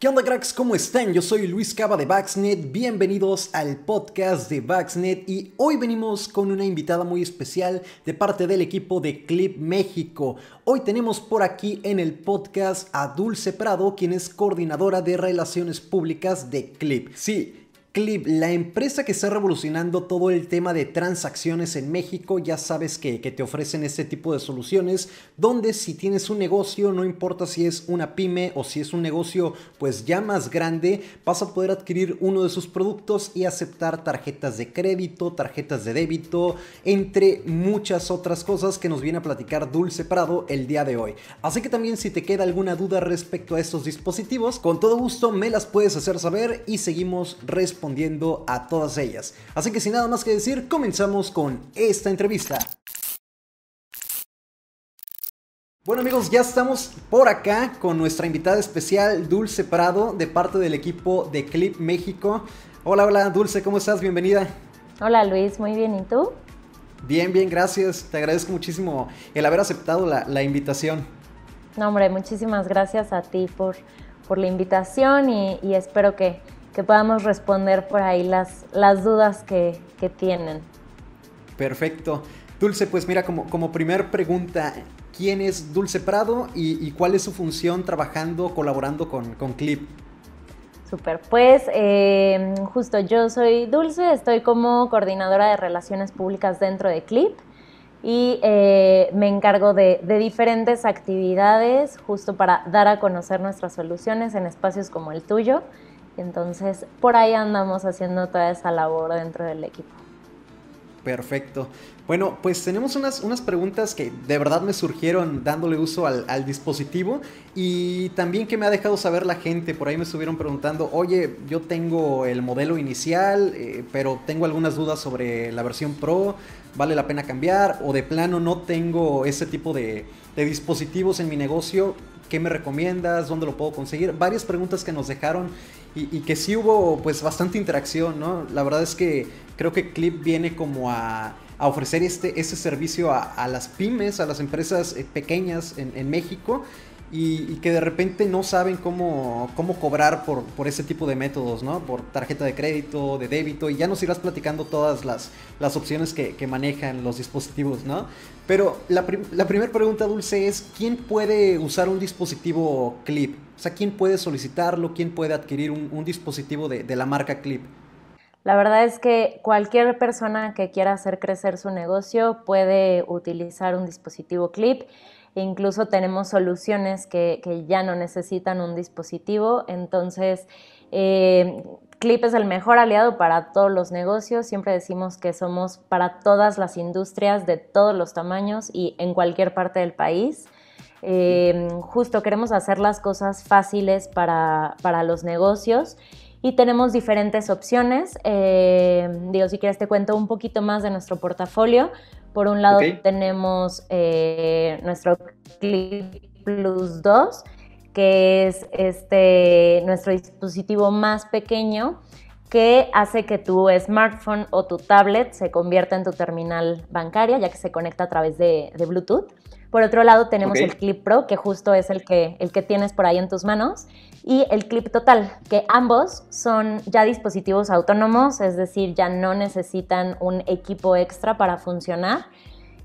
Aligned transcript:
¿Qué 0.00 0.08
onda 0.08 0.22
cracks? 0.22 0.54
¿Cómo 0.54 0.74
están? 0.74 1.12
Yo 1.12 1.20
soy 1.20 1.46
Luis 1.46 1.74
Cava 1.74 1.94
de 1.94 2.06
Baxnet, 2.06 2.72
bienvenidos 2.72 3.50
al 3.52 3.76
podcast 3.76 4.48
de 4.48 4.62
Baxnet 4.62 5.28
y 5.28 5.52
hoy 5.58 5.76
venimos 5.76 6.26
con 6.26 6.50
una 6.50 6.64
invitada 6.64 7.04
muy 7.04 7.20
especial 7.20 7.82
de 8.06 8.14
parte 8.14 8.46
del 8.46 8.62
equipo 8.62 9.02
de 9.02 9.26
Clip 9.26 9.58
México. 9.58 10.36
Hoy 10.64 10.80
tenemos 10.80 11.20
por 11.20 11.42
aquí 11.42 11.80
en 11.82 12.00
el 12.00 12.14
podcast 12.14 12.88
a 12.94 13.08
Dulce 13.08 13.52
Prado, 13.52 13.94
quien 13.94 14.14
es 14.14 14.30
coordinadora 14.30 15.02
de 15.02 15.18
relaciones 15.18 15.82
públicas 15.82 16.50
de 16.50 16.72
Clip. 16.72 17.10
Sí, 17.14 17.68
Clip, 18.00 18.26
la 18.26 18.50
empresa 18.50 19.04
que 19.04 19.12
está 19.12 19.28
revolucionando 19.28 20.04
todo 20.04 20.30
el 20.30 20.48
tema 20.48 20.72
de 20.72 20.86
transacciones 20.86 21.76
en 21.76 21.92
México, 21.92 22.38
ya 22.38 22.56
sabes 22.56 22.96
que, 22.96 23.18
te 23.18 23.42
ofrecen 23.42 23.84
este 23.84 24.06
tipo 24.06 24.32
de 24.32 24.40
soluciones, 24.40 25.10
donde 25.36 25.74
si 25.74 25.92
tienes 25.92 26.30
un 26.30 26.38
negocio, 26.38 26.92
no 26.92 27.04
importa 27.04 27.46
si 27.46 27.66
es 27.66 27.84
una 27.88 28.14
pyme 28.14 28.52
o 28.54 28.64
si 28.64 28.80
es 28.80 28.94
un 28.94 29.02
negocio 29.02 29.52
pues 29.78 30.06
ya 30.06 30.22
más 30.22 30.48
grande, 30.48 31.02
vas 31.26 31.42
a 31.42 31.52
poder 31.52 31.70
adquirir 31.70 32.16
uno 32.20 32.42
de 32.42 32.48
sus 32.48 32.66
productos 32.66 33.32
y 33.34 33.44
aceptar 33.44 34.02
tarjetas 34.02 34.56
de 34.56 34.72
crédito, 34.72 35.34
tarjetas 35.34 35.84
de 35.84 35.92
débito, 35.92 36.56
entre 36.86 37.42
muchas 37.44 38.10
otras 38.10 38.44
cosas 38.44 38.78
que 38.78 38.88
nos 38.88 39.02
viene 39.02 39.18
a 39.18 39.22
platicar 39.22 39.70
Dulce 39.70 40.06
Prado 40.06 40.46
el 40.48 40.66
día 40.66 40.86
de 40.86 40.96
hoy. 40.96 41.14
Así 41.42 41.60
que 41.60 41.68
también 41.68 41.98
si 41.98 42.08
te 42.08 42.22
queda 42.22 42.44
alguna 42.44 42.76
duda 42.76 43.00
respecto 43.00 43.56
a 43.56 43.60
estos 43.60 43.84
dispositivos, 43.84 44.58
con 44.58 44.80
todo 44.80 44.96
gusto 44.96 45.32
me 45.32 45.50
las 45.50 45.66
puedes 45.66 45.94
hacer 45.96 46.18
saber 46.18 46.64
y 46.66 46.78
seguimos 46.78 47.36
respondiendo 47.46 47.89
respondiendo 47.90 48.44
a 48.46 48.68
todas 48.68 48.96
ellas. 48.98 49.34
Así 49.54 49.72
que 49.72 49.80
sin 49.80 49.92
nada 49.92 50.06
más 50.06 50.22
que 50.22 50.30
decir, 50.30 50.68
comenzamos 50.68 51.30
con 51.30 51.60
esta 51.74 52.08
entrevista. 52.08 52.58
Bueno 55.84 56.02
amigos, 56.02 56.30
ya 56.30 56.42
estamos 56.42 56.92
por 57.08 57.28
acá 57.28 57.72
con 57.80 57.98
nuestra 57.98 58.26
invitada 58.26 58.60
especial 58.60 59.28
Dulce 59.28 59.64
Prado 59.64 60.12
de 60.12 60.26
parte 60.28 60.58
del 60.58 60.74
equipo 60.74 61.28
de 61.32 61.46
Clip 61.46 61.78
México. 61.78 62.44
Hola, 62.84 63.06
hola 63.06 63.30
Dulce, 63.30 63.62
¿cómo 63.62 63.78
estás? 63.78 64.00
Bienvenida. 64.00 64.46
Hola 65.00 65.24
Luis, 65.24 65.58
muy 65.58 65.74
bien, 65.74 65.96
¿y 65.96 66.02
tú? 66.02 66.30
Bien, 67.08 67.32
bien, 67.32 67.48
gracias. 67.48 68.04
Te 68.04 68.18
agradezco 68.18 68.52
muchísimo 68.52 69.08
el 69.34 69.44
haber 69.46 69.58
aceptado 69.58 70.06
la, 70.06 70.42
invitación. 70.42 71.06
No, 71.76 71.88
hombre, 71.88 72.08
muchísimas 72.08 72.68
gracias 72.68 73.12
a 73.12 73.22
ti 73.22 73.48
por, 73.56 73.74
por 74.28 74.38
la 74.38 74.46
invitación 74.46 75.30
y 75.30 75.74
espero 75.74 76.14
que, 76.14 76.40
que 76.74 76.84
podamos 76.84 77.24
responder 77.24 77.88
por 77.88 78.02
ahí 78.02 78.22
las, 78.22 78.64
las 78.72 79.02
dudas 79.04 79.42
que, 79.44 79.80
tienen. 80.16 80.62
Perfecto. 81.58 82.22
Dulce, 82.58 82.86
pues 82.86 83.06
mira, 83.06 83.22
como, 83.22 83.44
como 83.50 83.70
primer 83.70 84.10
pregunta, 84.10 84.72
¿quién 85.16 85.42
es 85.42 85.74
Dulce 85.74 86.00
Prado 86.00 86.48
y, 86.54 86.90
cuál 86.92 87.14
es 87.14 87.22
su 87.22 87.32
función 87.32 87.84
trabajando, 87.84 88.54
colaborando 88.54 89.08
con, 89.08 89.34
Clip? 89.52 89.88
Super, 90.88 91.20
pues 91.20 91.64
eh, 91.74 92.54
justo 92.72 92.98
yo 92.98 93.28
soy 93.28 93.66
Dulce, 93.66 94.12
estoy 94.12 94.40
como 94.40 94.88
coordinadora 94.88 95.48
de 95.48 95.56
relaciones 95.56 96.10
públicas 96.10 96.58
dentro 96.58 96.88
de 96.88 97.02
Clip 97.02 97.38
y 98.02 98.40
eh, 98.42 99.10
me 99.12 99.28
encargo 99.28 99.74
de, 99.74 100.00
de, 100.02 100.18
diferentes 100.18 100.84
actividades 100.84 101.98
justo 102.06 102.34
para 102.34 102.62
dar 102.66 102.88
a 102.88 102.98
conocer 102.98 103.40
nuestras 103.40 103.74
soluciones 103.74 104.34
en 104.34 104.46
espacios 104.46 104.90
como 104.90 105.12
el 105.12 105.22
tuyo 105.22 105.62
entonces, 106.16 106.86
por 107.00 107.16
ahí 107.16 107.34
andamos 107.34 107.84
haciendo 107.84 108.28
toda 108.28 108.50
esa 108.50 108.70
labor 108.70 109.14
dentro 109.14 109.44
del 109.44 109.64
equipo. 109.64 109.88
Perfecto. 111.04 111.68
Bueno, 112.06 112.38
pues 112.42 112.62
tenemos 112.64 112.96
unas, 112.96 113.20
unas 113.20 113.40
preguntas 113.40 113.94
que 113.94 114.12
de 114.26 114.36
verdad 114.36 114.62
me 114.62 114.72
surgieron 114.72 115.44
dándole 115.44 115.78
uso 115.78 116.06
al, 116.06 116.44
dispositivo 116.44 117.20
y 117.54 118.08
también 118.10 118.46
que 118.46 118.56
me 118.58 118.66
ha 118.66 118.70
dejado 118.70 118.96
saber 118.96 119.24
la 119.24 119.36
gente. 119.36 119.74
Por 119.74 119.88
ahí 119.88 119.96
me 119.96 120.02
estuvieron 120.02 120.36
preguntando, 120.36 120.90
oye, 120.92 121.36
yo 121.48 121.60
tengo 121.60 122.26
el 122.26 122.42
modelo 122.42 122.76
inicial, 122.78 123.52
eh, 123.54 123.84
pero 123.92 124.20
tengo 124.26 124.44
algunas 124.44 124.74
dudas 124.74 124.98
sobre 124.98 125.52
la 125.52 125.62
versión 125.62 125.94
Pro, 125.94 126.34
¿vale 126.74 126.94
la 126.94 127.06
pena 127.06 127.22
cambiar? 127.22 127.78
O 127.84 127.92
de 127.92 128.02
plano 128.02 128.40
no 128.40 128.58
tengo 128.58 129.24
ese 129.24 129.46
tipo 129.46 129.72
de, 129.72 130.04
de 130.34 130.44
dispositivos 130.44 131.20
en 131.20 131.28
mi 131.28 131.36
negocio, 131.36 131.94
¿qué 132.30 132.40
me 132.40 132.48
recomiendas? 132.48 133.28
¿Dónde 133.28 133.44
lo 133.44 133.58
puedo 133.58 133.72
conseguir? 133.72 134.12
Varias 134.12 134.44
preguntas 134.44 134.82
que 134.82 134.92
nos 134.92 135.08
dejaron 135.08 135.50
y, 135.94 136.20
que 136.20 136.36
sí 136.36 136.56
hubo 136.56 137.02
pues 137.02 137.20
bastante 137.20 137.58
interacción, 137.58 138.20
¿no? 138.20 138.46
La 138.54 138.62
verdad 138.62 138.82
es 138.82 138.94
que 138.94 139.26
creo 139.56 139.72
que 139.72 139.92
Clip 139.92 140.22
viene 140.22 140.54
como 140.54 140.90
a, 140.90 141.34
ofrecer 141.58 142.02
este, 142.02 142.42
servicio 142.44 143.12
a, 143.12 143.46
las 143.48 143.68
pymes, 143.68 144.20
a 144.20 144.24
las 144.24 144.40
empresas 144.40 144.94
eh, 144.96 145.04
pequeñas 145.12 145.74
en, 145.76 146.08
México 146.08 146.64
y, 147.12 147.56
que 147.56 147.72
de 147.72 147.80
repente 147.80 148.26
no 148.26 148.42
saben 148.42 148.76
cómo, 148.76 149.50
cómo 149.56 149.74
cobrar 149.74 150.24
por, 150.24 150.44
por, 150.44 150.68
ese 150.68 150.84
tipo 150.84 151.06
de 151.06 151.16
métodos, 151.16 151.62
¿no? 151.62 151.80
Por 151.80 152.02
tarjeta 152.02 152.44
de 152.44 152.54
crédito, 152.54 153.18
de 153.18 153.26
débito, 153.26 153.68
y 153.68 153.76
ya 153.76 153.88
nos 153.88 154.02
irás 154.02 154.18
platicando 154.18 154.64
todas 154.64 155.04
las, 155.04 155.30
las 155.58 155.76
opciones 155.76 156.14
que, 156.14 156.46
manejan 156.46 157.04
los 157.04 157.18
dispositivos, 157.18 157.84
¿no? 157.84 158.06
Pero 158.46 158.78
la, 158.88 159.04
la 159.32 159.46
primera 159.46 159.70
pregunta, 159.72 160.06
Dulce, 160.06 160.48
es 160.48 160.68
¿quién 160.76 160.96
puede 160.96 161.58
usar 161.58 161.88
un 161.88 161.98
dispositivo 161.98 162.96
Clip? 163.04 163.36
O 163.56 163.58
sea, 163.58 163.74
¿quién 163.74 163.90
puede 163.90 164.16
solicitarlo? 164.16 164.94
¿Quién 164.94 165.14
puede 165.14 165.34
adquirir 165.34 165.70
un, 165.70 166.04
dispositivo 166.04 166.68
de, 166.68 166.82
de 166.82 166.96
la 166.96 167.06
marca 167.06 167.40
Clip? 167.40 167.62
La 168.42 168.56
verdad 168.56 168.84
es 168.84 168.98
que 168.98 169.40
cualquier 169.42 169.98
persona 169.98 170.54
que 170.54 170.70
quiera 170.70 170.92
hacer 170.92 171.18
crecer 171.18 171.58
su 171.58 171.70
negocio 171.70 172.38
puede 172.46 173.04
utilizar 173.06 173.76
un 173.76 173.84
dispositivo 173.84 174.50
Clip. 174.50 174.82
E 175.34 175.42
incluso 175.42 175.86
tenemos 175.86 176.28
soluciones 176.28 177.06
que, 177.06 177.40
ya 177.68 177.82
no 177.82 177.94
necesitan 177.94 178.60
un 178.60 178.74
dispositivo. 178.74 179.64
Entonces, 179.68 180.46
eh, 180.90 181.62
Clip 182.00 182.24
es 182.24 182.32
el 182.32 182.46
mejor 182.46 182.78
aliado 182.78 183.18
para 183.18 183.52
todos 183.52 183.70
los 183.70 183.92
negocios. 183.92 184.46
Siempre 184.46 184.72
decimos 184.72 185.18
que 185.18 185.34
somos 185.34 185.76
para 185.76 186.20
todas 186.20 186.56
las 186.56 186.78
industrias 186.78 187.44
de 187.44 187.58
todos 187.58 187.94
los 187.94 188.14
tamaños 188.14 188.70
y 188.72 188.94
en 188.98 189.12
cualquier 189.12 189.52
parte 189.52 189.80
del 189.80 189.92
país. 189.92 190.46
Em, 191.02 191.68
justo 191.80 192.22
queremos 192.22 192.52
hacer 192.52 192.78
las 192.78 193.00
cosas 193.00 193.42
fáciles 193.44 194.08
para, 194.08 194.76
los 195.04 195.24
negocios 195.24 195.98
y 196.40 196.56
tenemos 196.56 196.92
diferentes 196.92 197.50
opciones. 197.50 198.18
Em, 198.24 199.30
digo, 199.30 199.48
si 199.50 199.58
quieres 199.58 199.76
te 199.76 199.86
cuento 199.86 200.16
un 200.16 200.26
poquito 200.26 200.62
más 200.62 200.82
de 200.82 200.90
nuestro 200.90 201.16
portafolio. 201.16 201.90
Por 202.32 202.46
un 202.46 202.62
lado 202.62 202.80
tenemos 203.02 203.84
eh, 203.88 204.80
nuestro 204.84 205.18
Clip 205.60 206.14
Plus 206.44 207.02
2, 207.02 207.44
que 207.92 208.46
es 208.46 208.66
este, 208.72 209.82
nuestro 209.84 210.12
dispositivo 210.12 210.90
más 210.90 211.26
pequeño 211.26 212.00
que 212.48 212.88
hace 212.92 213.24
que 213.26 213.38
tu 213.38 213.68
smartphone 213.78 214.46
o 214.50 214.66
tu 214.66 214.76
tablet 214.76 215.32
se 215.32 215.50
convierta 215.50 215.96
en 215.96 216.04
tu 216.04 216.10
terminal 216.10 216.84
bancaria, 216.90 217.38
ya 217.38 217.48
que 217.48 217.56
se 217.56 217.70
conecta 217.70 218.04
a 218.04 218.08
través 218.08 218.38
de 218.38 218.72
Bluetooth. 218.88 219.28
Por 219.70 219.82
otro 219.82 220.02
lado, 220.02 220.28
tenemos 220.28 220.58
el 220.58 220.76
Clip 220.76 221.02
Pro, 221.04 221.26
que 221.26 221.36
justo 221.36 221.74
es 221.74 221.90
el 221.90 222.04
que, 222.04 222.36
el 222.40 222.50
que 222.50 222.62
tienes 222.62 222.92
por 222.92 223.06
ahí 223.06 223.18
en 223.18 223.28
tus 223.28 223.44
manos, 223.44 223.86
y 224.24 224.44
el 224.50 224.66
Clip 224.66 224.90
Total, 224.90 225.32
que 225.48 225.64
ambos 225.68 226.24
son 226.28 226.82
ya 226.86 227.04
dispositivos 227.04 227.70
autónomos, 227.70 228.40
es 228.40 228.56
decir, 228.56 228.94
ya 228.94 229.08
no 229.08 229.34
necesitan 229.34 230.16
un 230.20 230.42
equipo 230.46 230.96
extra 230.96 231.36
para 231.36 231.56
funcionar 231.56 232.26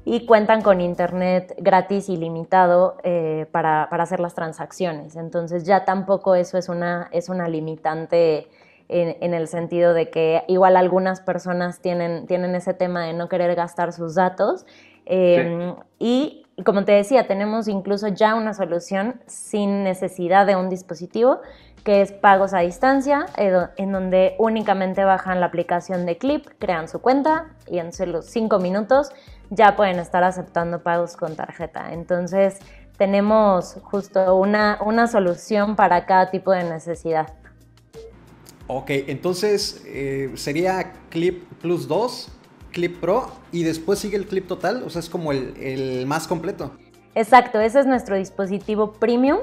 y 0.06 0.28
cuentan 0.28 0.62
con 0.62 0.79
internet 0.79 1.56
gratis 1.57 2.09
y 2.09 2.18
limitado 2.18 2.97
eh, 3.03 3.47
para, 3.52 3.84
hacer 3.84 4.19
las 4.19 4.35
transacciones. 4.35 5.16
Entonces 5.16 5.66
ya 5.66 5.84
tampoco 5.84 6.35
eso 6.35 6.59
es 6.59 6.69
una, 6.69 7.09
es 7.12 7.28
una 7.28 7.50
limitante 7.50 8.47
en, 8.88 9.34
el 9.34 9.47
sentido 9.47 9.96
de 9.96 10.12
que 10.12 10.44
igual 10.47 10.78
algunas 10.78 11.22
personas 11.22 11.79
tienen, 11.81 12.28
tienen 12.28 12.53
ese 12.53 12.75
tema 12.75 13.06
de 13.06 13.13
no 13.13 13.28
querer 13.28 13.56
gastar 13.56 13.91
sus 13.91 14.13
datos. 14.13 14.67
Em, 15.07 15.75
y 15.97 16.44
como 16.63 16.85
te 16.85 16.93
decía, 16.93 17.27
tenemos 17.27 17.67
incluso 17.67 18.07
ya 18.07 18.35
una 18.35 18.53
solución 18.53 19.21
sin 19.27 19.83
necesidad 19.83 20.45
de 20.45 20.55
un 20.55 20.69
dispositivo, 20.69 21.41
que 21.83 22.01
es 22.01 22.11
pagos 22.11 22.53
a 22.53 22.59
distancia, 22.59 23.25
eh, 23.37 23.67
en 23.78 23.91
donde 23.91 24.35
únicamente 24.40 25.03
bajan 25.03 25.40
la 25.40 25.47
aplicación 25.47 26.05
de 26.05 26.17
Clip, 26.17 26.47
crean 26.57 26.87
su 26.87 26.99
cuenta 26.99 27.53
y 27.67 27.79
en 27.79 27.91
los 28.11 28.25
cinco 28.25 28.59
minutos 28.59 29.11
ya 29.49 29.75
pueden 29.75 29.99
estar 29.99 30.23
aceptando 30.23 30.81
pagos 30.81 31.16
con 31.16 31.35
tarjeta. 31.35 31.93
Entonces, 31.93 32.59
tenemos 32.97 33.78
justo 33.84 34.35
una, 34.35 34.79
una 34.84 35.07
solución 35.07 35.75
para 35.75 36.05
cada 36.05 36.31
tipo 36.31 36.52
de 36.52 36.63
necesidad. 36.63 37.34
Ok, 38.67 38.90
entonces 38.90 39.84
eh, 39.85 40.31
sería 40.35 40.93
Clip 41.09 41.43
Plus 41.61 41.87
2 41.87 42.31
Clip 42.75 42.99
Pro 42.99 43.31
y 43.53 43.63
después 43.63 43.99
sigue 43.99 44.17
el 44.17 44.27
Clip 44.27 44.47
Total, 44.47 44.83
o 44.83 44.89
sea, 44.89 44.99
es 44.99 45.09
como 45.09 45.31
el, 45.31 46.03
más 46.05 46.27
completo. 46.27 46.72
Exacto, 47.16 47.61
ese 47.61 47.79
es 47.79 47.85
nuestro 47.85 48.17
dispositivo 48.17 48.91
premium. 48.91 49.39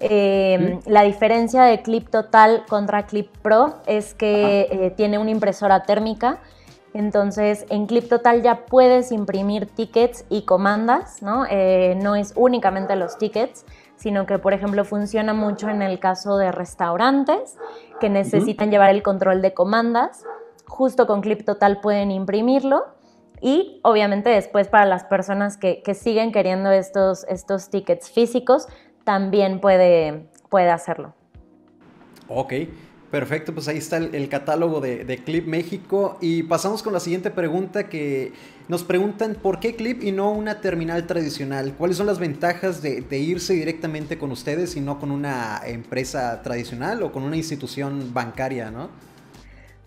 Eh, 0.00 0.80
la 0.86 1.04
diferencia 1.04 1.62
de 1.62 1.80
Clip 1.80 2.08
Total 2.08 2.64
contra 2.68 3.06
Clip 3.06 3.28
Pro 3.40 3.76
es 3.86 4.14
que 4.14 4.66
eh, 4.68 4.92
tiene 4.96 5.18
una 5.18 5.30
impresora 5.30 5.84
térmica. 5.84 6.40
Entonces, 6.92 7.66
en 7.70 7.86
Clip 7.86 8.08
Total 8.08 8.42
ya 8.42 8.66
puedes 8.66 9.12
imprimir 9.12 9.66
tickets 9.66 10.24
y 10.28 10.42
comandas, 10.42 11.22
¿no? 11.22 11.46
Eh, 11.48 11.96
no 12.02 12.16
es 12.16 12.32
únicamente 12.34 12.96
los 12.96 13.16
tickets, 13.16 13.64
sino 13.94 14.26
que, 14.26 14.40
por 14.40 14.54
ejemplo, 14.54 14.84
funciona 14.84 15.34
mucho 15.34 15.68
en 15.68 15.82
el 15.82 16.00
caso 16.00 16.36
de 16.36 16.50
restaurantes 16.50 17.56
que 18.00 18.10
necesitan 18.10 18.72
llevar 18.72 18.90
el 18.90 19.04
control 19.04 19.40
de 19.40 19.54
comandas. 19.54 20.24
Justo 20.72 21.06
con 21.06 21.20
Clip 21.20 21.44
Total 21.44 21.82
pueden 21.82 22.10
imprimirlo 22.10 22.86
y 23.42 23.78
obviamente 23.82 24.30
después 24.30 24.68
para 24.68 24.86
las 24.86 25.04
personas 25.04 25.58
que, 25.58 25.82
siguen 25.92 26.32
queriendo 26.32 26.70
estos, 26.70 27.26
estos 27.28 27.68
tickets 27.68 28.10
físicos, 28.10 28.68
también 29.04 29.60
puede, 29.60 30.30
puede 30.48 30.70
hacerlo. 30.70 31.14
Ok, 32.26 32.54
perfecto, 33.10 33.52
pues 33.52 33.68
ahí 33.68 33.76
está 33.76 33.98
el, 33.98 34.28
catálogo 34.30 34.80
de, 34.80 35.20
Clip 35.22 35.46
México 35.46 36.16
y 36.22 36.44
pasamos 36.44 36.82
con 36.82 36.94
la 36.94 37.00
siguiente 37.00 37.30
pregunta 37.30 37.90
que 37.90 38.32
nos 38.66 38.82
preguntan 38.82 39.34
por 39.34 39.60
qué 39.60 39.76
Clip 39.76 40.02
y 40.02 40.10
no 40.10 40.30
una 40.30 40.62
terminal 40.62 41.06
tradicional. 41.06 41.74
¿Cuáles 41.76 41.98
son 41.98 42.06
las 42.06 42.18
ventajas 42.18 42.80
de, 42.80 43.18
irse 43.18 43.52
directamente 43.52 44.16
con 44.16 44.30
ustedes 44.30 44.74
y 44.76 44.80
no 44.80 44.98
con 44.98 45.10
una 45.10 45.60
empresa 45.66 46.40
tradicional 46.40 47.02
o 47.02 47.12
con 47.12 47.24
una 47.24 47.36
institución 47.36 48.14
bancaria, 48.14 48.70
no? 48.70 49.11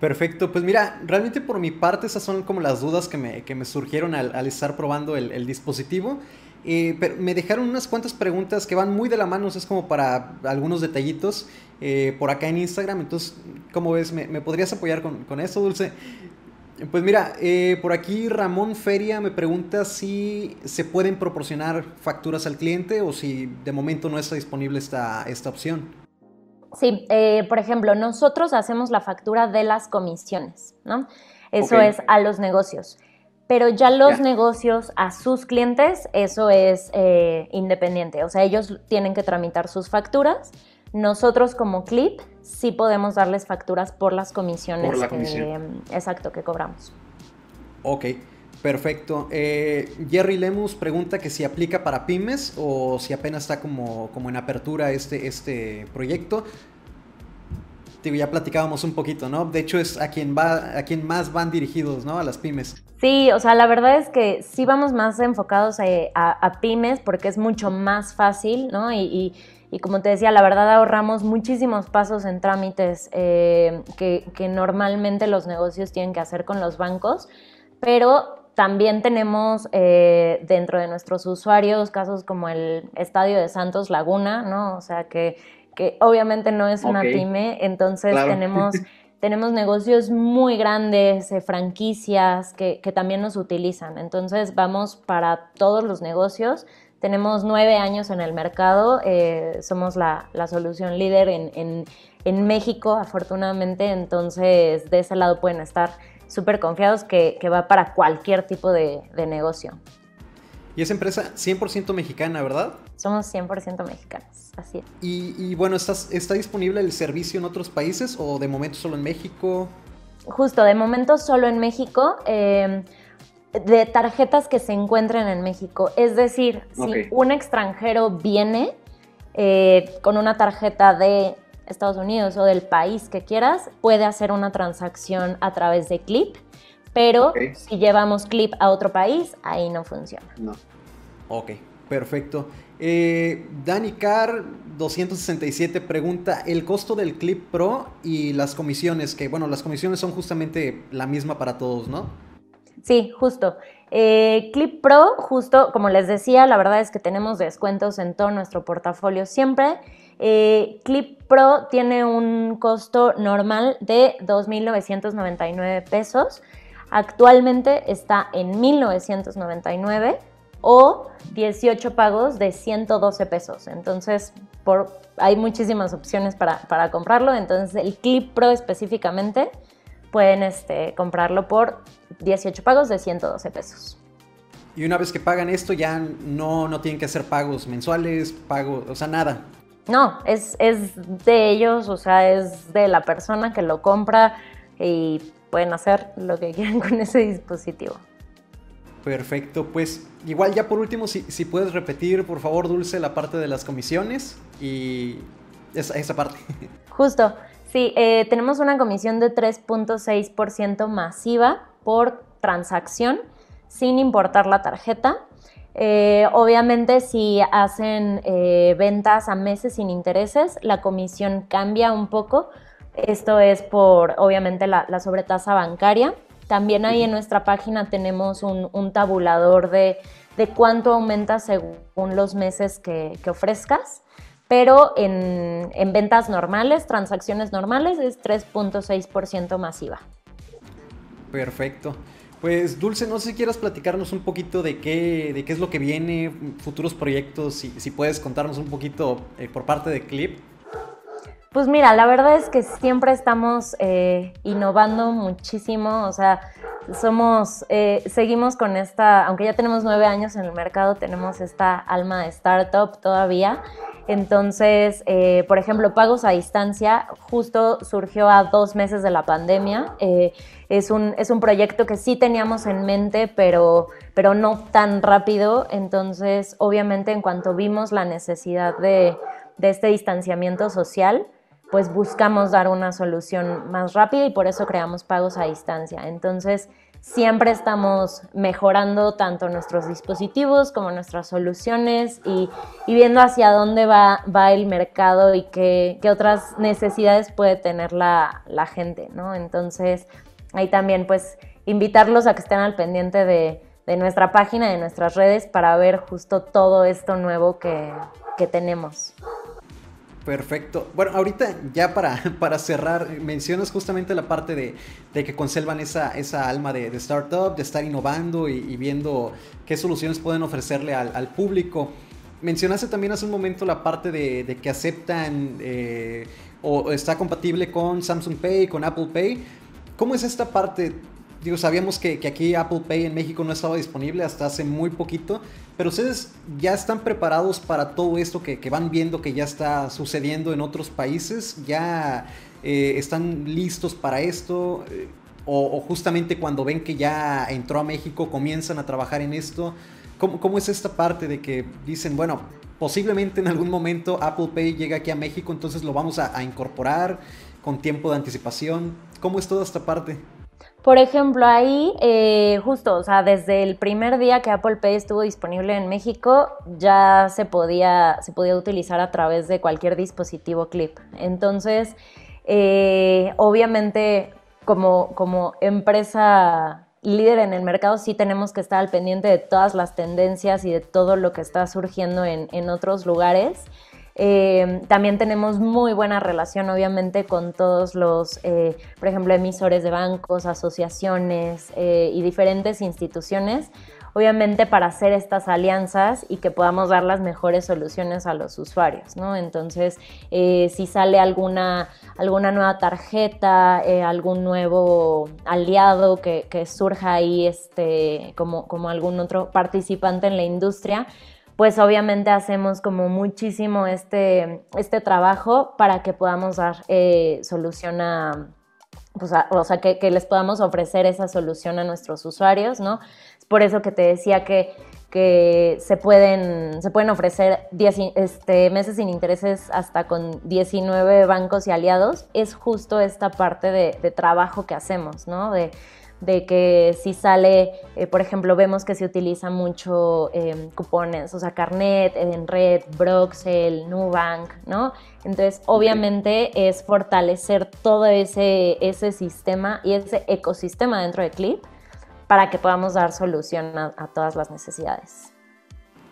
perfecto. 0.00 0.50
Pues 0.50 0.64
mira, 0.64 1.00
realmente 1.06 1.40
por 1.40 1.58
mi 1.58 1.70
parte 1.70 2.06
esas 2.06 2.22
son 2.22 2.42
como 2.42 2.60
las 2.60 2.80
dudas 2.80 3.08
que 3.08 3.16
me, 3.16 3.64
surgieron 3.64 4.14
al, 4.14 4.46
estar 4.46 4.76
probando 4.76 5.16
el, 5.16 5.46
dispositivo. 5.46 6.18
Eh, 6.64 6.96
pero 6.98 7.16
me 7.18 7.34
dejaron 7.34 7.68
unas 7.68 7.86
cuantas 7.86 8.12
preguntas 8.14 8.66
que 8.66 8.74
van 8.74 8.94
muy 8.94 9.08
de 9.08 9.16
la 9.16 9.26
mano, 9.26 9.48
es 9.48 9.66
como 9.66 9.86
para 9.86 10.36
algunos 10.44 10.80
detallitos 10.80 11.46
eh, 11.80 12.16
por 12.18 12.30
acá 12.30 12.48
en 12.48 12.58
Instagram. 12.58 13.00
Entonces, 13.00 13.36
¿cómo 13.72 13.92
ves? 13.92 14.12
¿Me, 14.12 14.40
podrías 14.40 14.72
apoyar 14.72 15.02
con, 15.02 15.24
con, 15.24 15.40
eso, 15.40 15.60
Dulce? 15.60 15.92
Pues 16.90 17.04
mira, 17.04 17.34
eh, 17.40 17.78
por 17.82 17.92
aquí 17.92 18.28
Ramón 18.28 18.74
Feria 18.74 19.20
me 19.20 19.30
pregunta 19.30 19.84
si 19.84 20.56
se 20.64 20.84
pueden 20.84 21.18
proporcionar 21.18 21.84
facturas 22.00 22.46
al 22.46 22.56
cliente 22.56 23.00
o 23.00 23.12
si 23.12 23.46
de 23.64 23.70
momento 23.70 24.08
no 24.08 24.18
está 24.18 24.34
disponible 24.34 24.78
esta, 24.78 25.24
esta 25.24 25.50
opción. 25.50 25.94
Sí, 26.72 27.06
por 27.48 27.60
ejemplo, 27.60 27.94
nosotros 27.94 28.52
hacemos 28.52 28.90
la 28.90 29.00
factura 29.00 29.46
de 29.46 29.62
las 29.62 29.86
comisiones, 29.86 30.74
¿no? 30.84 31.06
Eso 31.52 31.80
es 31.80 31.98
a 32.08 32.18
los 32.18 32.40
negocios. 32.40 32.98
Pero 33.46 33.68
ya 33.68 33.90
los 33.90 34.20
negocios 34.20 34.92
a 34.96 35.10
sus 35.10 35.44
clientes, 35.44 36.08
eso 36.14 36.48
es 36.48 36.90
eh, 36.94 37.48
independiente. 37.52 38.24
O 38.24 38.28
sea, 38.28 38.42
ellos 38.42 38.80
tienen 38.88 39.12
que 39.12 39.22
tramitar 39.22 39.68
sus 39.68 39.90
facturas. 39.90 40.50
Nosotros 40.94 41.54
como 41.54 41.84
Clip 41.84 42.20
sí 42.40 42.72
podemos 42.72 43.16
darles 43.16 43.46
facturas 43.46 43.92
por 43.92 44.12
las 44.12 44.32
comisiones 44.32 44.98
que, 45.08 45.58
exacto, 45.92 46.32
que 46.32 46.42
cobramos. 46.42 46.92
Ok, 47.82 48.06
perfecto. 48.62 49.28
Eh, 49.30 49.92
Jerry 50.08 50.38
Lemus 50.38 50.74
pregunta 50.74 51.18
que 51.18 51.28
si 51.28 51.44
aplica 51.44 51.84
para 51.84 52.06
pymes 52.06 52.54
o 52.56 52.98
si 52.98 53.12
apenas 53.12 53.42
está 53.42 53.60
como, 53.60 54.08
como 54.14 54.30
en 54.30 54.36
apertura 54.36 54.92
este, 54.92 55.26
este 55.26 55.86
proyecto 55.92 56.44
ya 58.12 58.30
platicábamos 58.30 58.84
un 58.84 58.94
poquito, 58.94 59.28
¿no? 59.28 59.44
De 59.46 59.60
hecho 59.60 59.78
es 59.78 60.00
a 60.00 60.10
quien 60.10 60.36
va, 60.36 60.76
a 60.76 60.84
quien 60.84 61.06
más 61.06 61.32
van 61.32 61.50
dirigidos, 61.50 62.04
¿no? 62.04 62.18
A 62.18 62.24
las 62.24 62.38
pymes. 62.38 62.82
Sí, 63.00 63.30
o 63.32 63.38
sea, 63.38 63.54
la 63.54 63.66
verdad 63.66 63.98
es 63.98 64.08
que 64.08 64.42
sí 64.42 64.64
vamos 64.64 64.92
más 64.92 65.20
enfocados 65.20 65.78
eh, 65.78 66.10
a, 66.14 66.60
pymes 66.60 67.00
porque 67.00 67.28
es 67.28 67.36
mucho 67.36 67.70
más 67.70 68.14
fácil, 68.14 68.68
¿no? 68.68 68.92
Y, 68.92 69.34
como 69.82 70.00
te 70.00 70.08
decía, 70.08 70.30
la 70.30 70.40
verdad 70.40 70.72
ahorramos 70.72 71.24
muchísimos 71.24 71.90
pasos 71.90 72.24
en 72.24 72.40
trámites 72.40 73.10
eh, 73.12 73.82
que, 73.96 74.48
normalmente 74.48 75.26
los 75.26 75.46
negocios 75.46 75.92
tienen 75.92 76.12
que 76.12 76.20
hacer 76.20 76.44
con 76.44 76.60
los 76.60 76.78
bancos, 76.78 77.28
pero 77.80 78.46
también 78.54 79.02
tenemos 79.02 79.68
eh, 79.72 80.42
dentro 80.46 80.80
de 80.80 80.86
nuestros 80.86 81.26
usuarios 81.26 81.90
casos 81.90 82.24
como 82.24 82.48
el 82.48 82.88
Estadio 82.94 83.36
de 83.36 83.48
Santos 83.48 83.90
Laguna, 83.90 84.42
¿no? 84.42 84.76
O 84.76 84.80
sea, 84.80 85.08
que 85.08 85.36
que 85.74 85.96
obviamente 86.00 86.52
no 86.52 86.68
es 86.68 86.84
una 86.84 87.02
pyme, 87.02 87.58
entonces 87.64 88.14
tenemos, 88.14 88.74
tenemos 89.20 89.52
negocios 89.52 90.10
muy 90.10 90.56
grandes, 90.56 91.30
eh, 91.32 91.40
franquicias 91.40 92.52
que, 92.54 92.80
también 92.94 93.20
nos 93.20 93.36
utilizan. 93.36 93.98
Entonces 93.98 94.54
vamos 94.54 94.96
para 94.96 95.50
todos 95.56 95.84
los 95.84 96.02
negocios. 96.02 96.66
Tenemos 97.00 97.44
nueve 97.44 97.76
años 97.76 98.10
en 98.10 98.20
el 98.20 98.32
mercado, 98.32 99.00
eh, 99.04 99.58
somos 99.62 99.96
la, 99.96 100.28
solución 100.46 100.98
líder 100.98 101.28
en, 101.28 102.46
México, 102.46 102.94
afortunadamente, 102.94 103.90
entonces 103.90 104.88
de 104.90 104.98
ese 104.98 105.14
lado 105.14 105.40
pueden 105.40 105.60
estar 105.60 105.90
súper 106.26 106.58
confiados 106.58 107.04
que, 107.04 107.38
va 107.52 107.68
para 107.68 107.92
cualquier 107.92 108.46
tipo 108.46 108.72
de, 108.72 109.02
de 109.14 109.26
negocio. 109.26 109.72
Y 110.76 110.82
es 110.82 110.90
empresa 110.90 111.32
100% 111.34 111.92
mexicana, 111.92 112.42
¿verdad? 112.42 112.74
Somos 112.96 113.32
100% 113.32 113.86
mexicanos, 113.86 114.52
así 114.56 114.78
es. 114.78 114.84
Y, 115.00 115.54
bueno, 115.54 115.76
¿está 115.76 116.34
disponible 116.34 116.80
el 116.80 116.92
servicio 116.92 117.38
en 117.38 117.44
otros 117.44 117.68
países 117.68 118.16
o 118.18 118.38
de 118.38 118.48
momento 118.48 118.76
solo 118.76 118.96
en 118.96 119.02
México? 119.02 119.68
Justo, 120.26 120.64
de 120.64 120.74
momento 120.74 121.18
solo 121.18 121.46
en 121.46 121.58
México. 121.58 122.16
Em, 122.26 122.84
de 123.52 123.86
tarjetas 123.86 124.48
que 124.48 124.58
se 124.58 124.72
encuentren 124.72 125.28
en 125.28 125.42
México. 125.42 125.90
Es 125.96 126.16
decir, 126.16 126.64
si 126.74 127.06
un 127.10 127.30
extranjero 127.30 128.10
viene 128.10 128.74
eh, 129.34 129.94
con 130.02 130.16
una 130.16 130.36
tarjeta 130.36 130.94
de 130.94 131.36
Estados 131.66 131.96
Unidos 131.96 132.36
o 132.36 132.44
del 132.44 132.62
país 132.62 133.08
que 133.08 133.24
quieras, 133.24 133.70
puede 133.80 134.04
hacer 134.04 134.32
una 134.32 134.50
transacción 134.50 135.36
a 135.40 135.52
través 135.52 135.88
de 135.88 136.00
Clip, 136.00 136.36
pero 136.92 137.32
si 137.54 137.78
llevamos 137.78 138.26
Clip 138.26 138.52
a 138.58 138.70
otro 138.70 138.92
país, 138.92 139.36
ahí 139.42 139.70
no 139.70 139.84
funciona. 139.84 140.26
No. 140.38 140.52
Ok, 141.28 141.52
perfecto. 141.88 142.48
Eh, 142.78 143.46
Dani 143.64 143.92
Carr 143.92 144.44
267 144.76 145.80
pregunta 145.80 146.40
el 146.40 146.64
costo 146.64 146.94
del 146.94 147.14
Clip 147.14 147.50
Pro 147.50 147.88
y 148.02 148.32
las 148.32 148.54
comisiones, 148.54 149.14
que 149.14 149.28
bueno, 149.28 149.46
las 149.46 149.62
comisiones 149.62 150.00
son 150.00 150.10
justamente 150.10 150.82
la 150.90 151.06
misma 151.06 151.38
para 151.38 151.58
todos, 151.58 151.88
¿no? 151.88 152.08
Sí, 152.82 153.10
justo. 153.18 153.56
Eh, 153.90 154.50
Clip 154.52 154.82
Pro, 154.82 155.14
justo 155.16 155.70
como 155.72 155.88
les 155.88 156.08
decía, 156.08 156.46
la 156.46 156.56
verdad 156.56 156.80
es 156.80 156.90
que 156.90 156.98
tenemos 156.98 157.38
descuentos 157.38 157.98
en 157.98 158.14
todo 158.14 158.30
nuestro 158.30 158.64
portafolio 158.64 159.24
siempre. 159.24 159.78
Eh, 160.18 160.80
Clip 160.84 161.22
Pro 161.22 161.68
tiene 161.70 162.04
un 162.04 162.56
costo 162.56 163.14
normal 163.14 163.76
de 163.80 164.16
2.999 164.20 165.88
pesos. 165.88 166.42
Actualmente 166.90 167.90
está 167.90 168.28
en 168.32 168.60
1.999 168.60 170.18
o 170.64 171.08
18 171.34 171.94
pagos 171.94 172.38
de 172.38 172.50
112 172.50 173.26
pesos. 173.26 173.68
Entonces, 173.68 174.32
por, 174.64 174.98
hay 175.18 175.36
muchísimas 175.36 175.92
opciones 175.92 176.34
para, 176.36 176.90
comprarlo. 176.90 177.34
Entonces, 177.34 177.84
el 177.84 177.94
Clip 177.96 178.32
Pro 178.32 178.50
específicamente 178.50 179.50
pueden 180.10 180.42
este, 180.42 180.94
comprarlo 180.94 181.48
por 181.48 181.82
18 182.20 182.62
pagos 182.62 182.88
de 182.88 182.98
112 182.98 183.50
pesos. 183.50 183.98
Y 184.74 184.84
una 184.86 184.96
vez 184.96 185.12
que 185.12 185.20
pagan 185.20 185.50
esto, 185.50 185.74
ya 185.74 185.98
no, 185.98 186.66
no 186.66 186.80
tienen 186.80 186.98
que 186.98 187.04
hacer 187.04 187.24
pagos 187.24 187.66
mensuales, 187.66 188.32
pagos, 188.32 188.84
o 188.88 188.94
sea, 188.94 189.06
nada. 189.06 189.42
No, 189.86 190.18
es, 190.24 190.56
es 190.58 190.92
de 191.26 191.50
ellos, 191.50 191.90
o 191.90 191.98
sea, 191.98 192.32
es 192.32 192.72
de 192.72 192.88
la 192.88 193.02
persona 193.02 193.52
que 193.52 193.60
lo 193.60 193.82
compra 193.82 194.38
y 194.78 195.20
pueden 195.50 195.74
hacer 195.74 196.10
lo 196.16 196.38
que 196.38 196.52
quieran 196.54 196.80
con 196.80 197.00
ese 197.02 197.18
dispositivo. 197.18 197.96
Perfecto, 199.04 199.66
pues 199.66 200.06
igual 200.26 200.54
ya 200.54 200.66
por 200.66 200.78
último, 200.78 201.06
si, 201.06 201.44
puedes 201.44 201.74
repetir, 201.74 202.26
por 202.26 202.40
favor, 202.40 202.68
Dulce, 202.68 202.98
la 203.00 203.12
parte 203.12 203.36
de 203.36 203.46
las 203.46 203.62
comisiones 203.62 204.38
y 204.62 205.18
esa, 205.74 205.98
esa 205.98 206.16
parte. 206.16 206.36
Justo, 206.88 207.34
sí, 207.70 207.92
eh, 207.96 208.26
tenemos 208.30 208.60
una 208.60 208.78
comisión 208.78 209.20
de 209.20 209.34
3.6% 209.34 210.88
masiva 210.88 211.68
por 211.84 212.24
transacción, 212.40 213.20
sin 213.68 213.98
importar 213.98 214.46
la 214.46 214.62
tarjeta. 214.62 215.18
Eh, 215.74 216.26
obviamente, 216.32 217.00
si 217.00 217.42
hacen 217.52 218.22
eh, 218.24 218.74
ventas 218.78 219.28
a 219.28 219.34
meses 219.34 219.74
sin 219.74 219.90
intereses, 219.90 220.58
la 220.62 220.80
comisión 220.80 221.44
cambia 221.48 221.92
un 221.92 222.06
poco. 222.06 222.48
Esto 222.94 223.38
es 223.38 223.60
por, 223.60 224.14
obviamente, 224.16 224.66
la, 224.66 224.86
la 224.88 224.98
sobretasa 224.98 225.52
bancaria. 225.52 226.14
También 226.46 226.84
ahí 226.84 227.02
en 227.02 227.10
nuestra 227.10 227.44
página 227.44 227.88
tenemos 227.88 228.42
un, 228.42 228.92
tabulador 228.92 229.70
de, 229.70 229.96
cuánto 230.54 230.92
aumenta 230.92 231.38
según 231.38 232.16
los 232.16 232.34
meses 232.34 232.78
que, 232.78 233.18
ofrezcas, 233.26 234.02
pero 234.48 234.92
en, 234.96 235.92
ventas 235.92 236.28
normales, 236.28 236.86
transacciones 236.86 237.52
normales, 237.52 237.98
es 237.98 238.22
3.6% 238.22 239.58
masiva. 239.58 240.00
Perfecto. 241.32 241.96
Pues 242.40 242.78
Dulce, 242.78 243.06
no 243.06 243.18
sé 243.18 243.30
si 243.30 243.34
quieras 243.34 243.56
platicarnos 243.56 244.12
un 244.12 244.20
poquito 244.20 244.62
de 244.62 244.78
qué, 244.78 245.32
de 245.32 245.46
qué 245.46 245.52
es 245.54 245.58
lo 245.58 245.70
que 245.70 245.78
viene, 245.78 246.30
futuros 246.58 246.92
proyectos, 246.92 247.54
si, 247.54 247.70
si 247.80 247.90
puedes 247.90 248.20
contarnos 248.20 248.58
un 248.58 248.66
poquito 248.66 249.22
eh, 249.38 249.48
por 249.48 249.64
parte 249.64 249.88
de 249.88 250.02
Clip. 250.02 250.40
Pues 251.54 251.68
mira, 251.68 251.94
la 251.94 252.06
verdad 252.06 252.34
es 252.34 252.48
que 252.48 252.64
siempre 252.64 253.12
estamos 253.12 253.76
eh, 253.78 254.32
innovando 254.42 255.12
muchísimo, 255.12 256.04
o 256.08 256.10
sea, 256.10 256.40
somos, 257.00 257.64
eh, 257.68 258.02
seguimos 258.06 258.56
con 258.56 258.76
esta, 258.76 259.24
aunque 259.24 259.44
ya 259.44 259.52
tenemos 259.52 259.84
nueve 259.84 260.04
años 260.04 260.34
en 260.34 260.46
el 260.46 260.52
mercado, 260.52 260.96
tenemos 260.96 261.40
esta 261.40 261.76
alma 261.76 262.24
de 262.24 262.30
startup 262.30 263.00
todavía. 263.00 263.62
Entonces, 264.08 265.04
eh, 265.06 265.44
por 265.46 265.58
ejemplo, 265.58 265.94
pagos 265.94 266.24
a 266.24 266.30
distancia 266.30 267.06
justo 267.30 267.78
surgió 267.84 268.28
a 268.28 268.42
dos 268.42 268.74
meses 268.74 269.04
de 269.04 269.12
la 269.12 269.22
pandemia. 269.24 269.94
es, 270.68 270.90
un, 270.90 271.14
es 271.18 271.30
un 271.30 271.38
proyecto 271.38 271.86
que 271.86 271.96
sí 271.96 272.16
teníamos 272.16 272.66
en 272.66 272.84
mente, 272.84 273.28
pero, 273.28 273.86
pero 274.12 274.34
no 274.34 274.58
tan 274.72 275.02
rápido. 275.02 275.68
Entonces, 275.70 276.56
obviamente, 276.58 277.12
en 277.12 277.22
cuanto 277.22 277.54
vimos 277.54 277.92
la 277.92 278.04
necesidad 278.04 278.76
de, 278.78 279.16
de 279.56 279.70
este 279.70 279.86
distanciamiento 279.86 280.68
social, 280.68 281.28
pues 281.70 281.92
buscamos 281.92 282.50
dar 282.50 282.68
una 282.68 282.92
solución 282.92 283.70
más 283.70 283.94
rápida 283.94 284.26
y 284.26 284.30
por 284.30 284.46
eso 284.46 284.66
creamos 284.66 285.04
pagos 285.04 285.36
a 285.36 285.44
distancia. 285.44 286.08
Entonces, 286.08 286.68
siempre 287.04 287.50
estamos 287.50 288.22
mejorando 288.32 289.12
tanto 289.14 289.50
nuestros 289.50 289.86
dispositivos 289.86 290.72
como 290.72 290.90
nuestras 290.90 291.26
soluciones 291.26 292.22
y, 292.24 292.48
viendo 292.86 293.20
hacia 293.20 293.50
dónde 293.50 293.84
va, 293.84 294.24
va 294.34 294.52
el 294.52 294.66
mercado 294.66 295.34
y 295.34 295.42
qué, 295.42 296.00
otras 296.10 296.58
necesidades 296.58 297.30
puede 297.30 297.56
tener 297.56 297.92
la, 297.92 298.42
gente, 298.72 299.10
¿no? 299.12 299.34
Entonces, 299.34 300.06
ahí 300.54 300.68
también 300.68 301.06
pues 301.06 301.38
invitarlos 301.66 302.26
a 302.26 302.34
que 302.34 302.40
estén 302.40 302.58
al 302.58 302.74
pendiente 302.74 303.26
de, 303.26 303.62
de 303.86 303.96
nuestra 303.98 304.32
página, 304.32 304.70
de 304.70 304.78
nuestras 304.78 305.14
redes, 305.14 305.46
para 305.46 305.76
ver 305.76 305.98
justo 305.98 306.42
todo 306.42 306.84
esto 306.84 307.16
nuevo 307.16 307.58
que, 307.58 307.92
que 308.38 308.46
tenemos. 308.46 309.14
Perfecto. 310.24 310.90
Bueno, 310.94 311.12
ahorita 311.14 311.54
ya 311.74 311.92
para, 311.92 312.22
para 312.38 312.58
cerrar, 312.58 313.20
mencionas 313.20 313.70
justamente 313.70 314.14
la 314.14 314.26
parte 314.26 314.54
de, 314.54 314.74
que 315.24 315.34
conservan 315.34 315.80
esa, 315.80 316.16
esa 316.16 316.48
alma 316.48 316.72
de, 316.72 316.86
startup, 316.96 317.54
de 317.54 317.62
estar 317.62 317.84
innovando 317.84 318.48
y, 318.48 318.76
viendo 318.76 319.32
qué 319.66 319.76
soluciones 319.76 320.18
pueden 320.18 320.42
ofrecerle 320.42 320.94
al, 320.94 321.28
público. 321.28 321.90
Mencionaste 322.40 322.88
también 322.88 323.12
hace 323.12 323.24
un 323.24 323.30
momento 323.30 323.64
la 323.64 323.82
parte 323.82 324.10
de, 324.10 324.58
que 324.62 324.70
aceptan 324.70 325.56
eh, 325.60 326.26
o 326.62 326.90
está 326.90 327.16
compatible 327.18 327.70
con 327.70 328.02
Samsung 328.02 328.36
Pay, 328.36 328.68
con 328.68 328.82
Apple 328.82 329.08
Pay. 329.12 329.44
¿Cómo 329.96 330.14
es 330.14 330.22
esta 330.22 330.48
parte? 330.48 330.92
Digo, 331.44 331.58
sabíamos 331.58 331.98
que, 331.98 332.18
aquí 332.26 332.54
Apple 332.54 332.80
Pay 332.88 333.04
en 333.04 333.12
México 333.12 333.44
no 333.44 333.52
estaba 333.52 333.76
disponible 333.76 334.24
hasta 334.24 334.46
hace 334.46 334.64
muy 334.64 334.88
poquito, 334.88 335.42
pero 335.76 335.90
ustedes 335.90 336.30
ya 336.58 336.72
están 336.72 337.00
preparados 337.00 337.60
para 337.60 337.94
todo 337.94 338.16
esto 338.16 338.42
que, 338.42 338.58
van 338.70 338.90
viendo 338.90 339.20
que 339.20 339.34
ya 339.34 339.44
está 339.44 339.90
sucediendo 339.90 340.54
en 340.54 340.62
otros 340.62 340.88
países, 340.88 341.58
ya 341.66 342.28
eh, 342.62 342.94
están 342.96 343.44
listos 343.44 343.94
para 343.94 344.22
esto, 344.22 344.86
eh, 344.90 345.06
o, 345.44 345.82
justamente 345.82 346.38
cuando 346.38 346.64
ven 346.64 346.82
que 346.82 346.94
ya 346.94 347.46
entró 347.50 347.78
a 347.78 347.84
México 347.84 348.30
comienzan 348.30 348.78
a 348.78 348.86
trabajar 348.86 349.20
en 349.20 349.34
esto. 349.34 349.74
¿Cómo, 350.16 350.40
cómo 350.40 350.56
es 350.56 350.70
esta 350.70 350.96
parte 350.96 351.28
de 351.28 351.42
que 351.42 351.66
dicen, 351.84 352.16
bueno, 352.16 352.40
posiblemente 352.78 353.42
en 353.42 353.48
algún 353.48 353.68
momento 353.68 354.18
Apple 354.22 354.48
Pay 354.54 354.76
llegue 354.76 354.94
aquí 354.94 355.10
a 355.10 355.14
México, 355.14 355.52
entonces 355.52 355.84
lo 355.84 355.92
vamos 355.92 356.18
a, 356.18 356.34
a 356.34 356.42
incorporar 356.42 357.20
con 357.60 357.82
tiempo 357.82 358.08
de 358.08 358.16
anticipación? 358.16 358.94
¿Cómo 359.20 359.38
es 359.38 359.46
toda 359.46 359.62
esta 359.62 359.84
parte? 359.84 360.18
Por 360.84 360.98
ejemplo, 360.98 361.46
ahí, 361.46 361.94
eh, 362.02 362.60
justo, 362.62 362.96
o 362.96 363.02
sea, 363.02 363.22
desde 363.22 363.62
el 363.62 363.76
primer 363.76 364.18
día 364.18 364.42
que 364.42 364.50
Apple 364.50 364.76
Pay 364.76 364.96
estuvo 364.96 365.22
disponible 365.22 365.74
en 365.74 365.88
México, 365.88 366.48
ya 366.76 367.28
se 367.30 367.46
podía, 367.46 368.18
se 368.20 368.32
podía 368.32 368.54
utilizar 368.54 369.00
a 369.00 369.10
través 369.10 369.48
de 369.48 369.62
cualquier 369.62 369.96
dispositivo 369.96 370.68
clip. 370.68 370.98
Entonces, 371.16 371.96
eh, 372.44 373.32
obviamente, 373.38 374.34
como, 374.66 375.14
como 375.14 375.54
empresa 375.62 376.86
líder 377.00 377.38
en 377.38 377.54
el 377.54 377.62
mercado, 377.62 377.96
sí 377.96 378.12
tenemos 378.12 378.52
que 378.52 378.60
estar 378.60 378.78
al 378.78 378.90
pendiente 378.90 379.28
de 379.28 379.38
todas 379.38 379.72
las 379.72 379.94
tendencias 379.94 380.66
y 380.66 380.70
de 380.70 380.80
todo 380.80 381.16
lo 381.16 381.32
que 381.32 381.40
está 381.40 381.66
surgiendo 381.66 382.26
en, 382.26 382.48
en 382.52 382.68
otros 382.68 383.06
lugares. 383.06 383.64
Eh, 384.16 384.82
también 384.86 385.18
tenemos 385.18 385.58
muy 385.58 385.92
buena 385.92 386.20
relación, 386.20 386.70
obviamente, 386.70 387.24
con 387.24 387.52
todos 387.52 387.94
los, 387.94 388.38
eh, 388.44 388.76
por 388.98 389.08
ejemplo, 389.08 389.34
emisores 389.34 389.82
de 389.82 389.90
bancos, 389.90 390.46
asociaciones 390.46 391.72
eh, 391.74 392.10
y 392.14 392.22
diferentes 392.22 392.80
instituciones, 392.80 393.72
obviamente 394.12 394.66
para 394.66 394.86
hacer 394.86 395.12
estas 395.12 395.48
alianzas 395.48 396.24
y 396.28 396.36
que 396.36 396.52
podamos 396.52 396.90
dar 396.90 397.02
las 397.02 397.18
mejores 397.18 397.64
soluciones 397.64 398.26
a 398.26 398.34
los 398.34 398.56
usuarios, 398.60 399.16
¿no? 399.16 399.34
Entonces, 399.34 399.98
si 400.30 400.86
sale 400.86 401.18
alguna, 401.18 401.88
alguna 402.16 402.52
nueva 402.52 402.78
tarjeta, 402.78 403.78
algún 404.08 404.44
nuevo 404.44 405.28
aliado 405.44 406.18
que, 406.18 406.46
que 406.48 406.64
surja 406.64 407.14
ahí 407.14 407.48
este, 407.48 408.34
como, 408.36 408.68
como 408.68 408.88
algún 408.88 409.18
otro 409.18 409.50
participante 409.50 410.28
en 410.28 410.36
la 410.36 410.44
industria, 410.44 411.08
pues 411.56 411.78
obviamente 411.78 412.30
hacemos 412.30 412.80
como 412.80 413.08
muchísimo 413.08 413.86
este, 413.86 414.64
este 414.76 415.00
trabajo 415.00 415.74
para 415.76 416.02
que 416.02 416.12
podamos 416.12 416.56
dar 416.56 416.76
eh, 416.88 417.40
solución 417.42 418.00
a, 418.00 418.48
pues 419.18 419.32
o 419.50 419.64
sea, 419.64 419.80
que, 419.80 420.10
les 420.10 420.26
podamos 420.26 420.60
ofrecer 420.60 421.06
esa 421.06 421.28
solución 421.28 421.78
a 421.78 421.84
nuestros 421.84 422.24
usuarios, 422.26 422.80
¿no? 422.80 422.98
Es 423.38 423.44
por 423.44 423.62
eso 423.62 423.80
que 423.80 423.92
te 423.92 424.02
decía 424.02 424.44
que, 424.44 424.74
que 425.10 425.76
se, 425.78 425.96
pueden, 425.96 426.82
se 426.82 426.90
pueden 426.90 427.10
ofrecer 427.10 427.68
este, 428.16 428.70
meses 428.70 428.96
sin 428.96 429.08
intereses 429.08 429.70
hasta 429.72 430.08
con 430.08 430.40
19 430.48 431.26
bancos 431.26 431.68
y 431.68 431.70
aliados. 431.70 432.26
Es 432.34 432.54
justo 432.54 432.98
esta 432.98 433.30
parte 433.30 433.70
de, 433.70 433.96
de 434.02 434.10
trabajo 434.10 434.66
que 434.66 434.74
hacemos, 434.74 435.28
¿no? 435.28 435.52
De, 435.52 435.70
de 436.20 436.46
que 436.46 436.96
si 437.02 437.12
sale, 437.12 437.72
eh, 437.96 438.06
por 438.06 438.20
ejemplo, 438.20 438.56
vemos 438.56 438.84
que 438.84 438.94
se 438.94 439.04
utiliza 439.04 439.50
mucho 439.50 440.30
em, 440.32 440.70
cupones, 440.70 441.34
o 441.34 441.38
sea, 441.38 441.52
Carnet, 441.52 442.16
Edenred, 442.16 442.84
Broxel, 442.96 443.88
Nubank, 443.90 444.50
¿no? 444.66 444.92
Entonces, 445.24 445.60
obviamente 445.66 446.68
es 446.68 446.82
fortalecer 446.82 447.66
todo 447.82 448.06
ese, 448.06 448.78
ese 448.80 449.12
sistema 449.12 449.80
y 449.84 449.92
ese 449.92 450.24
ecosistema 450.28 451.02
dentro 451.02 451.22
de 451.22 451.30
Clip 451.30 451.62
para 452.26 452.48
que 452.48 452.58
podamos 452.58 452.94
dar 452.94 453.12
solución 453.12 453.76
a 453.76 454.10
todas 454.14 454.34
las 454.34 454.50
necesidades. 454.50 455.33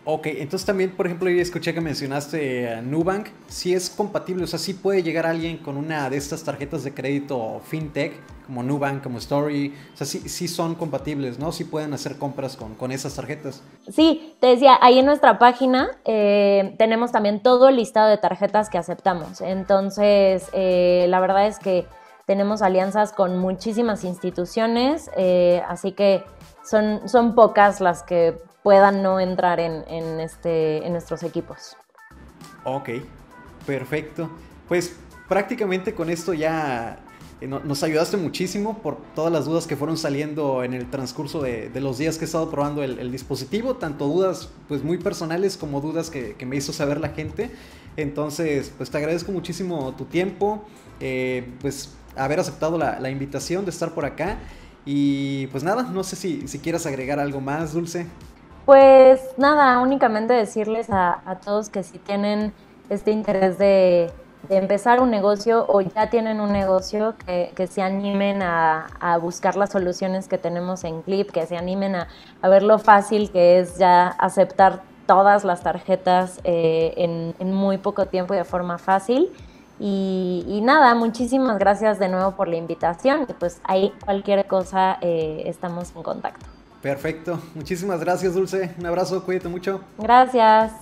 Ok, 0.05 0.27
entonces 0.27 0.67
también, 0.67 0.91
por 0.97 1.07
ejemplo, 1.07 1.31
yo 1.31 1.41
escuché 1.41 1.73
que 1.73 1.81
mencionaste 1.81 2.69
a 2.69 2.83
Nubank. 2.83 3.29
Si 3.47 3.73
es 3.73 3.89
compatible, 3.89 4.43
o 4.45 4.47
sea, 4.49 4.59
si 4.59 4.75
puede 4.75 5.03
llegar 5.05 5.27
alguien 5.27 5.59
con 5.59 5.77
una 5.77 6.11
de 6.11 6.17
estas 6.17 6.43
tarjetas 6.43 6.83
de 6.83 6.93
crédito 6.93 7.61
fintech, 7.65 8.13
como 8.47 8.65
Nubank, 8.65 9.03
como 9.03 9.19
Story. 9.19 9.73
O 9.95 9.97
sea, 9.97 10.07
sí, 10.07 10.29
sí 10.29 10.49
son 10.49 10.75
compatibles, 10.75 11.39
¿no? 11.39 11.53
Sí 11.53 11.65
pueden 11.65 11.95
hacer 11.95 12.19
compras 12.19 12.57
con, 12.57 12.75
con 12.75 12.91
esas 12.91 13.15
tarjetas. 13.15 13.63
Sí, 13.89 14.35
te 14.41 14.49
decía, 14.49 14.77
ahí 14.81 14.99
en 14.99 15.07
nuestra 15.07 15.39
página 15.39 15.91
eh, 16.05 16.75
tenemos 16.79 17.13
también 17.13 17.41
todo 17.41 17.69
el 17.69 17.77
listado 17.77 18.09
de 18.09 18.19
tarjetas 18.19 18.71
que 18.71 18.79
aceptamos. 18.79 19.41
Entonces, 19.41 20.49
eh, 20.53 21.07
la 21.09 21.21
verdad 21.21 21.47
es 21.47 21.59
que 21.59 21.87
tenemos 22.27 22.63
alianzas 22.63 23.13
con 23.13 23.39
muchísimas 23.39 24.05
instituciones, 24.05 25.11
eh, 25.17 25.63
así 25.69 25.93
que 25.93 26.25
son, 26.65 27.09
son 27.09 27.35
pocas 27.35 27.81
las 27.81 28.03
que 28.03 28.39
puedan 28.63 29.03
no 29.03 29.21
entrar 29.21 29.61
en, 29.61 29.85
en, 29.89 30.21
este, 30.21 30.87
en 30.87 30.93
nuestros 30.93 31.23
equipos. 31.23 31.77
Ok, 32.65 32.91
perfecto. 33.67 34.31
Pues 34.69 34.97
prácticamente 35.29 35.95
con 35.95 36.11
esto 36.11 36.35
ya 36.35 36.99
eh, 37.43 37.49
nos 37.49 37.83
ayudaste 37.83 38.17
muchísimo 38.17 38.79
por 38.79 38.99
todas 39.17 39.33
las 39.33 39.47
dudas 39.47 39.67
que 39.67 39.77
fueron 39.77 39.97
saliendo 39.97 40.63
en 40.63 40.75
el 40.75 40.89
transcurso 40.89 41.43
de, 41.43 41.71
los 41.75 41.99
días 41.99 42.17
que 42.17 42.25
he 42.25 42.27
estado 42.27 42.51
probando 42.51 42.85
el, 42.85 43.11
dispositivo, 43.11 43.75
tanto 43.75 44.07
dudas 44.07 44.49
pues 44.69 44.85
muy 44.85 44.99
personales 44.99 45.57
como 45.57 45.81
dudas 45.81 46.09
que, 46.09 46.37
me 46.47 46.57
hizo 46.57 46.73
saber 46.73 47.01
la 47.01 47.09
gente. 47.09 47.51
Entonces, 47.97 48.73
pues 48.77 48.91
te 48.91 48.99
agradezco 48.99 49.33
muchísimo 49.33 49.93
tu 49.97 50.05
tiempo, 50.05 50.65
eh, 51.01 51.51
pues 51.61 51.95
haber 52.17 52.39
aceptado 52.39 52.79
la, 52.79 53.01
la, 53.01 53.11
invitación 53.11 53.65
de 53.65 53.73
estar 53.73 53.93
por 53.93 54.05
acá. 54.05 54.39
Y 54.87 55.49
pues 55.49 55.65
nada, 55.65 55.83
no 55.83 56.05
sé 56.05 56.17
si, 56.17 56.47
si 56.47 56.59
quieras 56.61 56.87
agregar 56.87 57.19
algo 57.19 57.41
más, 57.41 57.73
Dulce. 57.73 58.07
Pues 58.65 59.21
nada, 59.39 59.81
únicamente 59.81 60.35
decirles 60.35 60.89
a, 60.91 61.21
todos 61.45 61.69
que 61.69 61.83
si 61.83 61.99
tienen 61.99 62.53
este 62.91 63.11
interés 63.11 63.59
de, 63.59 64.13
empezar 64.49 65.01
un 65.01 65.11
negocio 65.11 65.65
o 65.69 65.81
ya 65.81 66.11
tienen 66.11 66.41
un 66.41 66.53
negocio, 66.53 67.15
que, 67.27 67.67
se 67.67 67.83
animen 67.83 68.41
a, 68.43 69.19
buscar 69.21 69.57
las 69.57 69.71
soluciones 69.71 70.29
que 70.29 70.39
tenemos 70.39 70.85
en 70.85 71.03
Clip, 71.03 71.31
que 71.31 71.47
se 71.47 71.57
animen 71.57 71.97
a, 71.97 72.09
ver 72.43 72.63
lo 72.63 72.79
fácil 72.79 73.31
que 73.33 73.59
es 73.59 73.79
ya 73.79 74.09
aceptar 74.09 74.83
todas 75.07 75.45
las 75.45 75.63
tarjetas 75.63 76.41
eh, 76.45 76.95
en, 77.39 77.53
muy 77.53 77.79
poco 77.79 78.07
tiempo 78.07 78.35
y 78.35 78.37
de 78.37 78.45
forma 78.45 78.79
fácil. 78.79 79.33
Y, 79.81 80.61
nada, 80.63 80.95
muchísimas 80.95 81.59
gracias 81.59 81.99
de 81.99 82.09
nuevo 82.09 82.37
por 82.37 82.47
la 82.47 82.55
invitación. 82.57 83.27
Pues 83.41 83.61
ahí 83.65 83.93
cualquier 84.05 84.47
cosa 84.47 84.99
eh, 85.01 85.43
estamos 85.47 85.93
en 85.97 86.05
contacto. 86.05 86.62
Perfecto. 86.83 87.41
Muchísimas 87.55 88.01
gracias, 88.01 88.35
Dulce. 88.35 88.75
Un 88.79 88.87
abrazo, 88.87 89.25
cuídate 89.25 89.49
mucho. 89.49 89.81
Gracias. 89.99 90.73